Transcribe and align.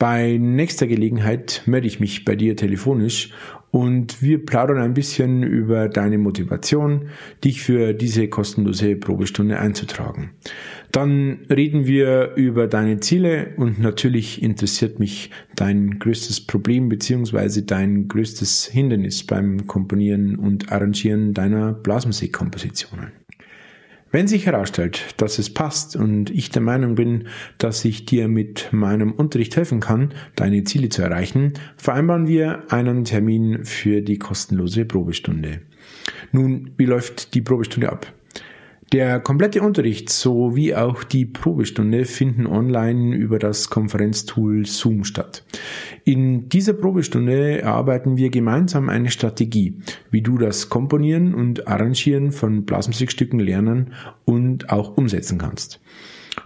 Bei 0.00 0.38
nächster 0.40 0.86
Gelegenheit 0.86 1.62
melde 1.66 1.86
ich 1.86 2.00
mich 2.00 2.24
bei 2.24 2.34
dir 2.34 2.56
telefonisch 2.56 3.32
und 3.70 4.22
wir 4.22 4.46
plaudern 4.46 4.78
ein 4.78 4.94
bisschen 4.94 5.42
über 5.42 5.90
deine 5.90 6.16
Motivation, 6.16 7.10
dich 7.44 7.60
für 7.60 7.92
diese 7.92 8.26
kostenlose 8.28 8.96
Probestunde 8.96 9.60
einzutragen. 9.60 10.30
Dann 10.90 11.40
reden 11.50 11.86
wir 11.86 12.32
über 12.34 12.66
deine 12.66 13.00
Ziele 13.00 13.52
und 13.58 13.78
natürlich 13.78 14.42
interessiert 14.42 14.98
mich 14.98 15.30
dein 15.54 15.98
größtes 15.98 16.46
Problem 16.46 16.88
beziehungsweise 16.88 17.62
dein 17.64 18.08
größtes 18.08 18.68
Hindernis 18.72 19.26
beim 19.26 19.66
Komponieren 19.66 20.36
und 20.36 20.72
Arrangieren 20.72 21.34
deiner 21.34 21.74
Blasmusikkompositionen. 21.74 23.19
Wenn 24.12 24.26
sich 24.26 24.46
herausstellt, 24.46 25.14
dass 25.18 25.38
es 25.38 25.54
passt 25.54 25.94
und 25.94 26.30
ich 26.30 26.50
der 26.50 26.62
Meinung 26.62 26.96
bin, 26.96 27.28
dass 27.58 27.84
ich 27.84 28.06
dir 28.06 28.26
mit 28.26 28.72
meinem 28.72 29.12
Unterricht 29.12 29.54
helfen 29.54 29.78
kann, 29.78 30.12
deine 30.34 30.64
Ziele 30.64 30.88
zu 30.88 31.02
erreichen, 31.02 31.52
vereinbaren 31.76 32.26
wir 32.26 32.72
einen 32.72 33.04
Termin 33.04 33.64
für 33.64 34.02
die 34.02 34.18
kostenlose 34.18 34.84
Probestunde. 34.84 35.60
Nun, 36.32 36.72
wie 36.76 36.86
läuft 36.86 37.34
die 37.34 37.40
Probestunde 37.40 37.90
ab? 37.90 38.12
Der 38.92 39.20
komplette 39.20 39.62
Unterricht 39.62 40.10
sowie 40.10 40.74
auch 40.74 41.04
die 41.04 41.24
Probestunde 41.24 42.04
finden 42.04 42.48
online 42.48 43.14
über 43.14 43.38
das 43.38 43.70
Konferenztool 43.70 44.66
Zoom 44.66 45.04
statt. 45.04 45.44
In 46.04 46.48
dieser 46.48 46.72
Probestunde 46.72 47.60
erarbeiten 47.60 48.16
wir 48.16 48.30
gemeinsam 48.30 48.88
eine 48.88 49.10
Strategie, 49.10 49.78
wie 50.10 50.22
du 50.22 50.38
das 50.38 50.70
Komponieren 50.70 51.34
und 51.34 51.68
Arrangieren 51.68 52.32
von 52.32 52.64
Blasmusikstücken 52.64 53.38
lernen 53.38 53.92
und 54.24 54.70
auch 54.70 54.96
umsetzen 54.96 55.38
kannst. 55.38 55.80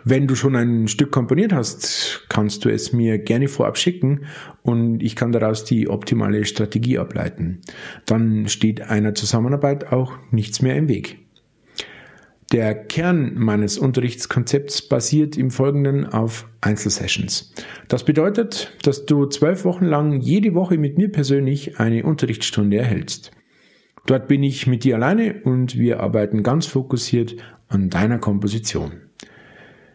Wenn 0.04 0.26
du 0.26 0.34
schon 0.34 0.54
ein 0.54 0.86
Stück 0.86 1.12
komponiert 1.12 1.54
hast, 1.54 2.26
kannst 2.28 2.66
du 2.66 2.68
es 2.68 2.92
mir 2.92 3.16
gerne 3.16 3.48
vorab 3.48 3.78
schicken 3.78 4.26
und 4.62 5.02
ich 5.02 5.16
kann 5.16 5.32
daraus 5.32 5.64
die 5.64 5.88
optimale 5.88 6.44
Strategie 6.44 6.98
ableiten. 6.98 7.62
Dann 8.04 8.48
steht 8.48 8.82
einer 8.82 9.14
Zusammenarbeit 9.14 9.92
auch 9.92 10.12
nichts 10.30 10.60
mehr 10.60 10.76
im 10.76 10.88
Weg. 10.88 11.23
Der 12.52 12.74
Kern 12.74 13.32
meines 13.36 13.78
Unterrichtskonzepts 13.78 14.82
basiert 14.82 15.36
im 15.36 15.50
Folgenden 15.50 16.06
auf 16.06 16.48
Einzelsessions. 16.60 17.52
Das 17.88 18.04
bedeutet, 18.04 18.76
dass 18.82 19.06
du 19.06 19.26
zwölf 19.26 19.64
Wochen 19.64 19.86
lang 19.86 20.20
jede 20.20 20.54
Woche 20.54 20.78
mit 20.78 20.98
mir 20.98 21.10
persönlich 21.10 21.80
eine 21.80 22.04
Unterrichtsstunde 22.04 22.76
erhältst. 22.76 23.32
Dort 24.06 24.28
bin 24.28 24.42
ich 24.42 24.66
mit 24.66 24.84
dir 24.84 24.96
alleine 24.96 25.42
und 25.44 25.78
wir 25.78 26.00
arbeiten 26.00 26.42
ganz 26.42 26.66
fokussiert 26.66 27.36
an 27.68 27.88
deiner 27.88 28.18
Komposition. 28.18 28.92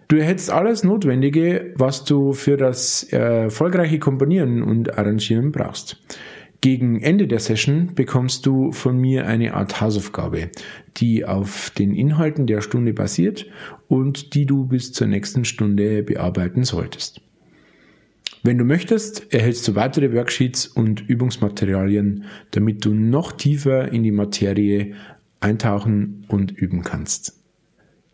Du 0.07 0.15
erhältst 0.15 0.49
alles 0.49 0.83
Notwendige, 0.83 1.71
was 1.75 2.03
du 2.03 2.33
für 2.33 2.57
das 2.57 3.03
erfolgreiche 3.03 3.99
Komponieren 3.99 4.63
und 4.63 4.97
Arrangieren 4.97 5.51
brauchst. 5.51 6.01
Gegen 6.61 6.99
Ende 7.01 7.25
der 7.25 7.39
Session 7.39 7.91
bekommst 7.95 8.45
du 8.45 8.73
von 8.73 8.97
mir 8.97 9.25
eine 9.25 9.53
Art 9.53 9.79
Hausaufgabe, 9.79 10.49
die 10.97 11.23
auf 11.23 11.69
den 11.69 11.95
Inhalten 11.95 12.47
der 12.47 12.61
Stunde 12.61 12.93
basiert 12.93 13.45
und 13.87 14.33
die 14.33 14.45
du 14.45 14.65
bis 14.65 14.91
zur 14.91 15.07
nächsten 15.07 15.45
Stunde 15.45 16.03
bearbeiten 16.03 16.65
solltest. 16.65 17.21
Wenn 18.43 18.57
du 18.57 18.65
möchtest, 18.65 19.33
erhältst 19.33 19.67
du 19.69 19.75
weitere 19.75 20.13
Worksheets 20.13 20.67
und 20.67 21.01
Übungsmaterialien, 21.07 22.25
damit 22.51 22.83
du 22.83 22.93
noch 22.93 23.31
tiefer 23.31 23.91
in 23.91 24.03
die 24.03 24.11
Materie 24.11 24.95
eintauchen 25.39 26.25
und 26.27 26.51
üben 26.51 26.83
kannst. 26.83 27.39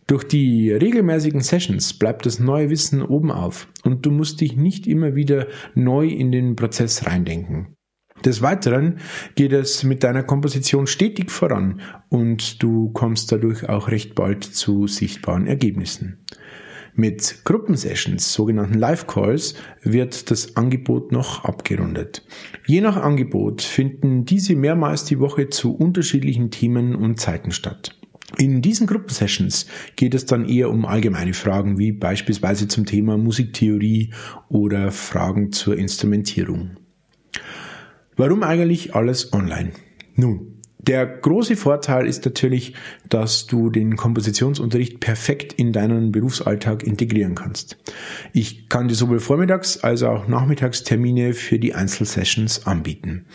Durch 0.07 0.23
die 0.23 0.71
regelmäßigen 0.71 1.41
Sessions 1.41 1.93
bleibt 1.93 2.27
das 2.27 2.39
neue 2.39 2.69
Wissen 2.69 3.01
oben 3.01 3.31
auf 3.31 3.67
und 3.83 4.05
du 4.05 4.11
musst 4.11 4.39
dich 4.41 4.55
nicht 4.55 4.85
immer 4.85 5.15
wieder 5.15 5.47
neu 5.73 6.07
in 6.07 6.31
den 6.31 6.55
Prozess 6.55 7.07
reindenken. 7.07 7.75
Des 8.25 8.41
Weiteren 8.41 8.97
geht 9.35 9.53
es 9.53 9.83
mit 9.83 10.03
deiner 10.03 10.23
Komposition 10.23 10.87
stetig 10.87 11.29
voran 11.29 11.79
und 12.09 12.63
du 12.63 12.89
kommst 12.89 13.31
dadurch 13.31 13.69
auch 13.69 13.87
recht 13.89 14.15
bald 14.15 14.43
zu 14.43 14.87
sichtbaren 14.87 15.45
Ergebnissen. 15.45 16.17
Mit 16.95 17.41
Gruppensessions, 17.43 18.33
sogenannten 18.33 18.79
Live-Calls, 18.79 19.53
wird 19.83 20.31
das 20.31 20.55
Angebot 20.55 21.11
noch 21.11 21.43
abgerundet. 21.43 22.25
Je 22.65 22.81
nach 22.81 22.95
Angebot 22.95 23.61
finden 23.61 24.25
diese 24.25 24.55
mehrmals 24.55 25.03
die 25.03 25.19
Woche 25.19 25.49
zu 25.49 25.75
unterschiedlichen 25.75 26.49
Themen 26.49 26.95
und 26.95 27.19
Zeiten 27.19 27.51
statt. 27.51 27.95
In 28.37 28.61
diesen 28.61 28.87
Gruppensessions 28.87 29.67
geht 29.97 30.15
es 30.15 30.25
dann 30.25 30.45
eher 30.45 30.71
um 30.71 30.85
allgemeine 30.85 31.33
Fragen 31.33 31.77
wie 31.77 31.91
beispielsweise 31.91 32.67
zum 32.67 32.85
Thema 32.85 33.17
Musiktheorie 33.17 34.13
oder 34.49 34.91
Fragen 34.91 35.51
zur 35.51 35.77
Instrumentierung. 35.77 36.77
Warum 38.17 38.43
eigentlich 38.43 38.95
alles 38.95 39.33
online? 39.33 39.71
Nun, 40.15 40.55
der 40.79 41.05
große 41.05 41.55
Vorteil 41.55 42.05
ist 42.05 42.23
natürlich, 42.25 42.75
dass 43.09 43.47
du 43.47 43.69
den 43.69 43.95
Kompositionsunterricht 43.95 44.99
perfekt 44.99 45.53
in 45.53 45.73
deinen 45.73 46.11
Berufsalltag 46.11 46.83
integrieren 46.83 47.35
kannst. 47.35 47.77
Ich 48.33 48.69
kann 48.69 48.87
dir 48.87 48.95
sowohl 48.95 49.19
Vormittags- 49.19 49.79
als 49.83 50.03
auch 50.03 50.27
Nachmittagstermine 50.27 51.33
für 51.33 51.57
die 51.57 51.73
Einzelsessions 51.73 52.67
anbieten. 52.67 53.25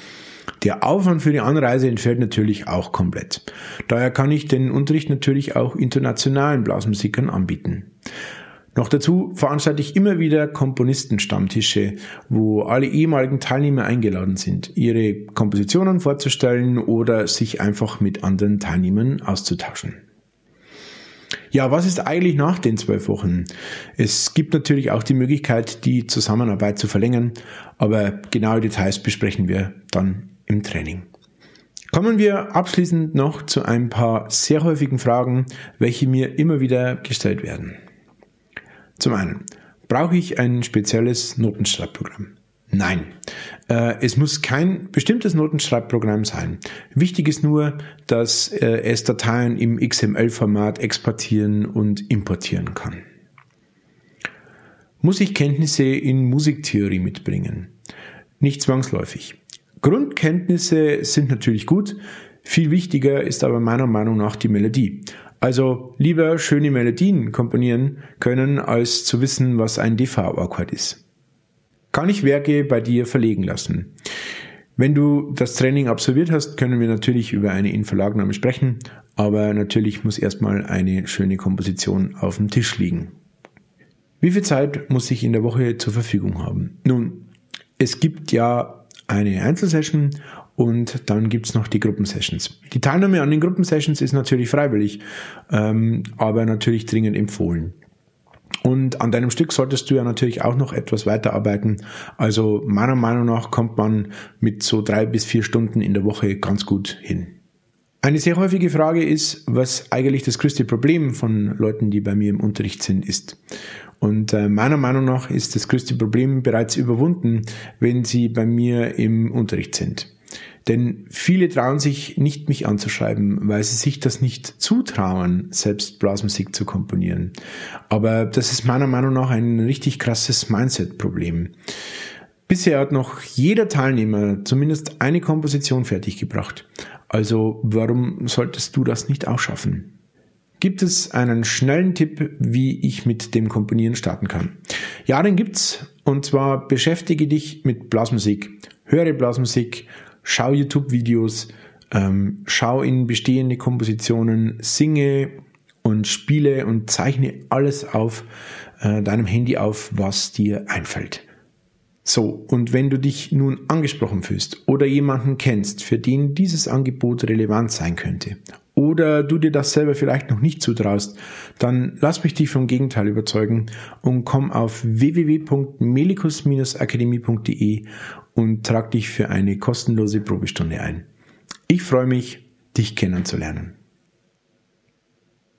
Der 0.63 0.85
Aufwand 0.85 1.23
für 1.23 1.33
die 1.33 1.41
Anreise 1.41 1.89
entfällt 1.89 2.19
natürlich 2.19 2.69
auch 2.69 2.93
komplett. 2.93 3.43
Daher 3.89 4.11
kann 4.11 4.31
ich 4.31 4.47
den 4.47 4.71
Unterricht 4.71 5.11
natürlich 5.11 5.57
auch 5.57 5.75
internationalen 5.75 6.65
Blasmusikern 6.65 7.31
anbieten. 7.31 7.91
Noch 8.81 8.89
dazu 8.89 9.31
veranstalte 9.35 9.83
ich 9.83 9.95
immer 9.95 10.19
wieder 10.19 10.49
Komponistenstammtische, 10.49 11.97
wo 12.31 12.63
alle 12.63 12.87
ehemaligen 12.87 13.39
Teilnehmer 13.39 13.85
eingeladen 13.85 14.39
sind, 14.39 14.75
ihre 14.75 15.27
Kompositionen 15.27 16.01
vorzustellen 16.01 16.79
oder 16.79 17.27
sich 17.27 17.61
einfach 17.61 18.01
mit 18.01 18.25
anderen 18.25 18.59
Teilnehmern 18.59 19.21
auszutauschen. 19.21 19.97
Ja, 21.51 21.71
was 21.71 21.85
ist 21.85 22.07
eigentlich 22.07 22.37
nach 22.37 22.59
den 22.59 22.79
zwölf 22.79 23.07
Wochen? 23.09 23.45
Es 23.99 24.33
gibt 24.33 24.55
natürlich 24.55 24.91
auch 24.93 25.03
die 25.03 25.13
Möglichkeit, 25.13 25.85
die 25.85 26.07
Zusammenarbeit 26.07 26.79
zu 26.79 26.89
verlängern, 26.89 27.33
aber 27.77 28.13
genaue 28.31 28.63
Details 28.63 29.03
besprechen 29.03 29.47
wir 29.47 29.75
dann 29.91 30.31
im 30.47 30.63
Training. 30.63 31.03
Kommen 31.93 32.17
wir 32.17 32.57
abschließend 32.57 33.15
noch 33.15 33.45
zu 33.45 33.63
ein 33.63 33.91
paar 33.91 34.31
sehr 34.31 34.65
häufigen 34.65 34.99
Fragen, 34.99 35.45
welche 35.79 36.09
mir 36.09 36.39
immer 36.39 36.61
wieder 36.61 36.97
gestellt 36.97 37.43
werden. 37.43 37.77
Zum 39.01 39.15
einen, 39.15 39.45
brauche 39.89 40.17
ich 40.17 40.39
ein 40.39 40.63
spezielles 40.63 41.39
Notenschreibprogramm? 41.39 42.37
Nein, 42.71 43.07
äh, 43.69 43.97
es 44.01 44.17
muss 44.17 44.43
kein 44.43 44.93
bestimmtes 44.93 45.35
Notenschreibprogramm 45.35 46.25
sein. 46.25 46.59
Wichtig 46.95 47.27
ist 47.27 47.43
nur, 47.43 47.79
dass 48.07 48.49
äh, 48.49 48.83
es 48.83 49.03
Dateien 49.03 49.57
im 49.57 49.79
XML-Format 49.79 50.79
exportieren 50.79 51.65
und 51.65 52.11
importieren 52.11 52.75
kann. 52.75 52.99
Muss 55.01 55.21
ich 55.21 55.35
Kenntnisse 55.35 55.85
in 55.85 56.27
Musiktheorie 56.27 57.01
mitbringen? 57.01 57.69
Nicht 58.39 58.63
zwangsläufig. 58.63 59.37
Grundkenntnisse 59.81 61.05
sind 61.05 61.31
natürlich 61.31 61.65
gut, 61.65 61.97
viel 62.43 62.71
wichtiger 62.71 63.23
ist 63.23 63.45
aber 63.45 63.61
meiner 63.61 63.87
Meinung 63.87 64.19
nach 64.19 64.37
die 64.37 64.49
Melodie. 64.49 65.05
Also 65.41 65.95
lieber 65.97 66.39
schöne 66.39 66.71
Melodien 66.71 67.33
komponieren 67.33 67.99
können, 68.21 68.59
als 68.59 69.05
zu 69.05 69.23
wissen, 69.23 69.59
was 69.59 69.79
ein 69.79 69.97
DV-Akkord 69.97 70.71
ist. 70.71 71.07
Kann 71.93 72.11
ich 72.11 72.23
Werke 72.23 72.65
bei 72.65 72.81
dir 72.81 73.07
verlegen 73.07 73.43
lassen? 73.43 73.95
Wenn 74.77 74.95
du 74.95 75.33
das 75.33 75.55
Training 75.55 75.89
absolviert 75.89 76.31
hast, 76.31 76.57
können 76.57 76.79
wir 76.79 76.89
natürlich 76.89 77.33
über 77.33 77.51
eine 77.51 77.73
Inverlagnahme 77.73 78.33
sprechen, 78.33 78.79
aber 79.17 79.53
natürlich 79.53 80.05
muss 80.05 80.19
erstmal 80.19 80.65
eine 80.65 81.07
schöne 81.07 81.37
Komposition 81.37 82.17
auf 82.17 82.37
dem 82.37 82.49
Tisch 82.49 82.79
liegen. 82.79 83.13
Wie 84.21 84.31
viel 84.31 84.43
Zeit 84.43 84.91
muss 84.91 85.11
ich 85.11 85.25
in 85.25 85.33
der 85.33 85.43
Woche 85.43 85.79
zur 85.79 85.93
Verfügung 85.93 86.43
haben? 86.45 86.79
Nun, 86.85 87.27
es 87.79 88.01
gibt 88.01 88.33
ja 88.33 88.85
eine 89.07 89.43
Einzelsession 89.43 90.11
und 90.61 91.09
dann 91.09 91.31
gibt's 91.31 91.55
noch 91.55 91.69
die 91.69 91.81
Gruppensessions. 91.81 92.61
Die 92.75 92.83
Teilnahme 92.83 93.23
an 93.23 93.31
den 93.31 93.41
Gruppensessions 93.41 94.03
ist 94.03 94.13
natürlich 94.13 94.51
freiwillig, 94.51 95.01
ähm, 95.51 96.03
aber 96.19 96.45
natürlich 96.45 96.85
dringend 96.85 97.17
empfohlen. 97.17 97.73
Und 98.63 99.01
an 99.01 99.11
deinem 99.11 99.31
Stück 99.31 99.55
solltest 99.55 99.91
du 99.91 99.95
ja 99.95 100.05
natürlich 100.05 100.43
auch 100.43 100.55
noch 100.55 100.75
etwas 100.75 101.07
weiterarbeiten. 101.07 101.79
Also 102.19 102.63
meiner 102.67 102.95
Meinung 102.95 103.25
nach 103.25 103.51
kommt 103.51 103.79
man 103.79 104.09
mit 104.41 104.63
so 104.63 104.83
drei 104.83 105.07
bis 105.07 105.25
vier 105.25 105.43
Stunden 105.43 105.81
in 105.81 105.95
der 105.95 106.05
Woche 106.05 106.37
ganz 106.37 106.67
gut 106.67 106.99
hin. 107.01 107.29
Eine 108.03 108.19
sehr 108.19 108.37
häufige 108.37 108.69
Frage 108.69 109.03
ist, 109.03 109.45
was 109.47 109.91
eigentlich 109.91 110.25
das 110.25 110.39
größte 110.39 110.67
Problem 110.67 111.15
von 111.15 111.57
Leuten, 111.57 111.91
die 111.91 112.03
bei 112.03 112.15
mir 112.15 112.29
im 112.29 112.41
Unterricht 112.41 112.83
sind, 112.83 113.09
ist. 113.09 113.39
Und 113.99 114.35
äh, 114.35 114.51
meiner 114.51 114.77
Meinung 114.77 115.07
nach 115.07 115.31
ist 115.31 115.57
das 115.57 115.69
größte 115.69 115.95
Problem 115.95 116.43
bereits 116.43 116.77
überwunden, 116.77 117.47
wenn 117.79 118.05
sie 118.05 118.29
bei 118.29 118.45
mir 118.45 118.99
im 118.99 119.33
Unterricht 119.33 119.75
sind. 119.75 120.20
Denn 120.69 121.07
viele 121.11 121.49
trauen 121.49 121.79
sich 121.79 122.17
nicht, 122.19 122.49
mich 122.49 122.67
anzuschreiben, 122.67 123.49
weil 123.49 123.65
sie 123.65 123.77
sich 123.77 124.01
das 124.01 124.21
nicht 124.21 124.47
zutrauen, 124.47 125.49
selbst 125.51 125.99
Blasmusik 125.99 126.55
zu 126.55 126.65
komponieren. 126.65 127.33
Aber 127.89 128.27
das 128.27 128.53
ist 128.53 128.65
meiner 128.65 128.87
Meinung 128.87 129.15
nach 129.15 129.31
ein 129.31 129.61
richtig 129.61 129.99
krasses 129.99 130.51
Mindset-Problem. 130.51 131.51
Bisher 132.47 132.81
hat 132.81 132.93
noch 132.93 133.21
jeder 133.23 133.69
Teilnehmer 133.69 134.45
zumindest 134.45 135.01
eine 135.01 135.21
Komposition 135.21 135.85
fertiggebracht. 135.85 136.69
Also 137.09 137.61
warum 137.63 138.29
solltest 138.29 138.77
du 138.77 138.85
das 138.85 139.09
nicht 139.09 139.27
auch 139.27 139.39
schaffen? 139.39 139.99
Gibt 140.61 140.83
es 140.83 141.13
einen 141.13 141.45
schnellen 141.45 141.95
Tipp, 141.95 142.37
wie 142.39 142.87
ich 142.87 143.07
mit 143.07 143.35
dem 143.35 143.49
Komponieren 143.49 143.97
starten 143.97 144.29
kann? 144.29 144.59
Ja, 145.07 145.23
den 145.23 145.35
gibt's. 145.35 145.87
Und 146.05 146.27
zwar 146.27 146.69
beschäftige 146.69 147.27
dich 147.27 147.65
mit 147.65 147.89
Blasmusik. 147.89 148.51
Höre 148.85 149.13
Blasmusik, 149.13 149.87
schau 150.23 150.53
YouTube-Videos, 150.53 151.49
ähm, 151.93 152.43
schau 152.47 152.83
in 152.83 153.07
bestehende 153.07 153.57
Kompositionen, 153.57 154.59
singe 154.61 155.31
und 155.83 156.07
spiele 156.07 156.67
und 156.67 156.91
zeichne 156.91 157.35
alles 157.49 157.85
auf 157.85 158.25
äh, 158.81 159.03
deinem 159.03 159.27
Handy 159.27 159.57
auf, 159.57 159.91
was 159.95 160.33
dir 160.33 160.65
einfällt. 160.69 161.23
So, 162.03 162.45
und 162.49 162.73
wenn 162.73 162.91
du 162.91 162.99
dich 162.99 163.31
nun 163.31 163.61
angesprochen 163.69 164.23
fühlst 164.23 164.63
oder 164.67 164.87
jemanden 164.87 165.39
kennst, 165.39 165.85
für 165.85 165.99
den 165.99 166.35
dieses 166.35 166.67
Angebot 166.67 167.25
relevant 167.25 167.71
sein 167.71 167.95
könnte, 167.95 168.37
oder 168.81 169.23
du 169.23 169.37
dir 169.37 169.53
das 169.53 169.73
selber 169.73 169.95
vielleicht 169.95 170.31
noch 170.31 170.41
nicht 170.41 170.63
zutraust, 170.63 171.19
dann 171.59 171.99
lass 172.01 172.25
mich 172.25 172.33
dich 172.33 172.49
vom 172.49 172.67
Gegenteil 172.67 173.09
überzeugen 173.09 173.67
und 174.01 174.25
komm 174.25 174.51
auf 174.51 174.81
www.melikus-akademie.de 174.83 177.83
und 178.33 178.65
trag 178.65 178.91
dich 178.93 179.11
für 179.11 179.29
eine 179.29 179.59
kostenlose 179.59 180.23
Probestunde 180.23 180.81
ein. 180.81 181.05
Ich 181.69 181.83
freue 181.83 182.07
mich, 182.07 182.49
dich 182.75 182.97
kennenzulernen. 182.97 183.75